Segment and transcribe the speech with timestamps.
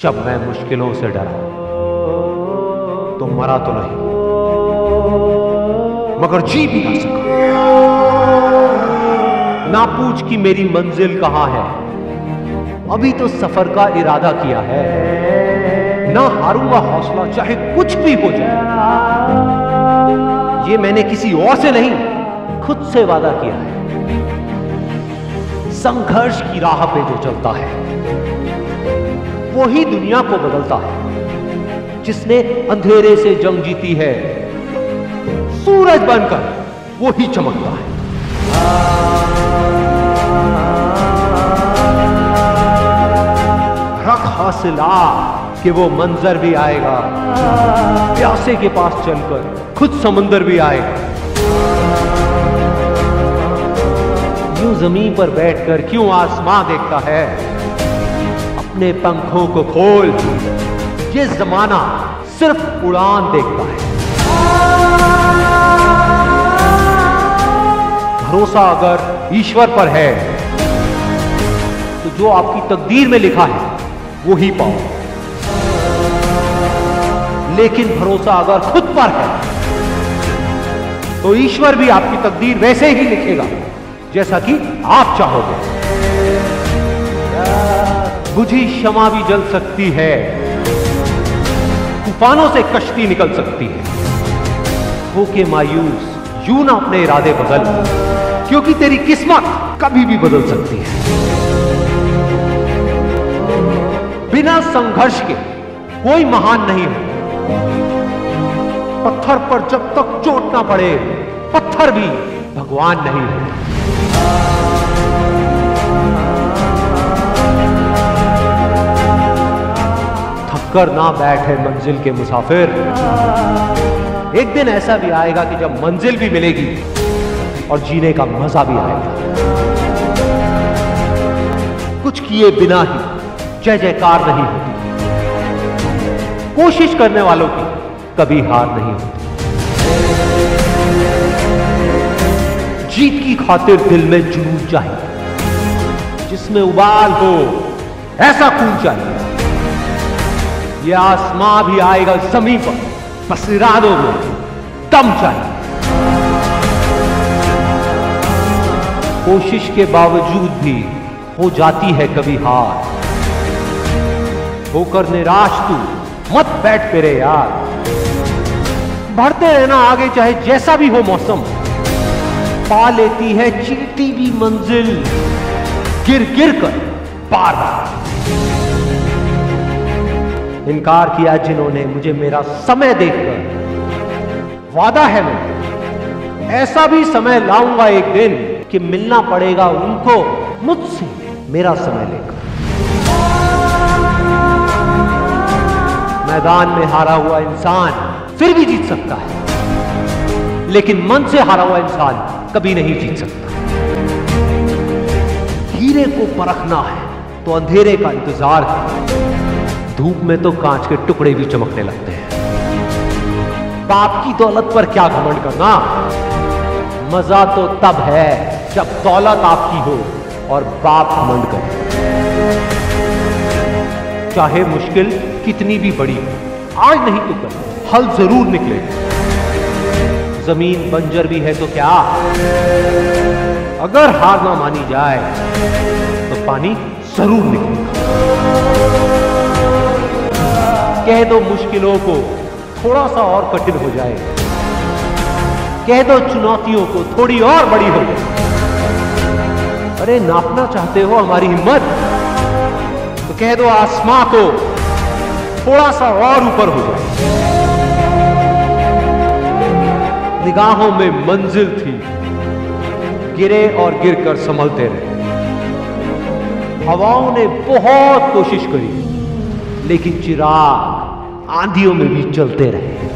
[0.00, 1.30] जब मैं मुश्किलों से डरा
[3.18, 3.96] तो मरा तो नहीं,
[6.22, 7.22] मगर जी भी ना सका।
[9.72, 11.64] ना पूछ कि मेरी मंजिल कहाँ है?
[12.90, 14.84] अभी तो सफ़र का इरादा किया है।
[16.14, 18.54] ना हारूँगा हौसला, चाहे कुछ भी हो जाए।
[20.70, 21.92] ये मैंने किसी और से नहीं,
[22.62, 23.68] खुद से वादा किया है।
[25.74, 27.70] संघर्ष की राह पे जो चलता है
[29.58, 32.36] वो ही दुनिया को बदलता है, जिसने
[32.70, 34.10] अंधेरे से जंग जीती है।
[35.64, 36.44] सूरज बनकर
[36.98, 37.86] वो ही चमकता है।
[44.06, 44.92] रख हासिला
[45.62, 46.96] कि वो मंजर भी आएगा।
[48.14, 50.96] प्यासे के पास चलकर खुद समुंदर भी आएगा।
[54.62, 57.47] यूँ ज़मीन पर बैठकर क्यों आसमां देखता है?
[58.78, 60.10] अपने पंखों को खोल।
[61.12, 61.78] ये जमाना
[62.38, 63.78] सिर्फ़ उड़ान देखता है।
[68.20, 70.10] भरोसा अगर ईश्वर पर है
[72.02, 73.60] तो जो आपकी तकदीर में लिखा है,
[74.26, 74.76] वो ही पाओ।
[77.56, 79.26] लेकिन भरोसा अगर खुद पर है
[81.22, 83.48] तो ईश्वर भी आपकी तकदीर वैसे ही लिखेगा,
[84.14, 84.56] जैसा कि
[84.98, 85.76] आप चाहोगे।
[88.38, 90.10] बुझी क्षमा भी जल सकती है।
[92.04, 93.80] तूफानों से कश्ती निकल सकती है।
[95.14, 96.04] होके मायूस,
[96.48, 97.64] यूँ ना अपने इरादे बदल,
[98.48, 99.48] क्योंकि तेरी किस्मत
[99.82, 100.86] कभी भी बदल सकती है।
[104.32, 105.34] बिना संघर्ष के
[106.02, 107.02] कोई महान नहीं है।
[109.04, 110.92] पत्थर पर जब तक चोट ना पड़े,
[111.54, 112.06] पत्थर भी
[112.60, 113.66] भगवान नहीं है।
[120.68, 122.70] थककर ना बैठे मंजिल के मुसाफिर।
[124.36, 126.66] एक दिन ऐसा भी आएगा कि जब मंजिल भी मिलेगी
[127.70, 129.12] और जीने का मज़ा भी आएगा।
[132.02, 132.98] कुछ किए बिना ही
[133.64, 134.72] जय जयकार नहीं होती।
[136.54, 137.64] कोशिश करने वालों की
[138.18, 139.16] कभी हार नहीं होती।
[142.90, 147.34] जीत की खातिर दिल में जुनून चाहिए। जिसमें उबाल हो,
[148.20, 149.27] ऐसा खून चाहिए।
[150.84, 152.80] ये आसमां भी आएगा ज़मीन पर।
[153.30, 154.14] बस इरादों में
[154.90, 155.56] दम चाहिए।
[159.24, 160.84] कोशिश के बावजूद भी
[161.38, 162.84] हो जाती है कभी हार।
[164.74, 165.76] होकर निराश तू,
[166.36, 167.48] मत बैठ मेरे यार।
[169.16, 171.44] बढ़ते रहना आगे, चाहे जैसा भी हो मौसम।
[172.70, 175.04] पा लेती है चीटी भी मंजिल।
[176.06, 176.78] गिर गिर कर
[177.32, 177.54] पार
[180.68, 183.38] इनकार किया जिन्होंने मुझे मेरा समय देखकर।
[184.74, 185.38] वादा है मैं,
[186.54, 188.34] ऐसा भी समय लाऊँगा एक दिन
[188.70, 190.16] कि मिलना पड़ेगा उनको,
[190.62, 191.06] मुझसे
[191.50, 192.36] मेरा समय लेकर।
[196.28, 197.90] मैदान में हारा हुआ इंसान
[198.38, 199.28] फिर भी जीत सकता है,
[200.70, 202.14] लेकिन मन से हारा हुआ इंसान
[202.54, 203.46] कभी नहीं जीत सकता।
[205.72, 209.37] हीरे को परखना है तो अंधेरे का इंतज़ार है।
[209.98, 212.26] धूप में तो कांच के टुकड़े भी चमकने लगते हैं।
[213.88, 215.70] बाप की दौलत पर क्या घमंड करना?
[217.12, 218.28] मज़ा तो तब है
[218.74, 219.96] जब दौलत आपकी हो
[220.54, 221.70] और बाप घमंड करे।
[224.34, 225.10] चाहे मुश्किल
[225.44, 226.28] कितनी भी बड़ी हो,
[226.82, 227.52] आज नहीं तो कल।
[227.92, 228.92] हल ज़रूर निकलेगा
[230.46, 231.92] ज़मीन बंजर भी है तो क्या?
[233.82, 235.18] अगर हार ना मानी जाए
[236.30, 236.74] तो पानी
[237.16, 239.17] ज़रूर निकलेगा।
[241.08, 242.38] कह दो मुश्किलों को
[242.84, 244.18] थोड़ा सा और कठिन हो जाए।
[245.86, 248.48] कह दो चुनौतियों को, थोड़ी और बड़ी हो जाए।
[250.00, 251.80] अरे, नापना चाहते हो हमारी हिम्मत?
[253.28, 254.52] तो कह दो आसमां को
[255.66, 257.18] थोड़ा सा और ऊपर हो जाए।
[260.44, 262.02] निगाहों में मंजिल थी।
[263.36, 265.08] गिरे और गिरकर संभलते रहे।
[266.86, 269.08] हवाओं ने बहुत कोशिश करी,
[269.88, 270.97] लेकिन चिराग
[271.50, 273.07] आंधियों में भी चलते रहे।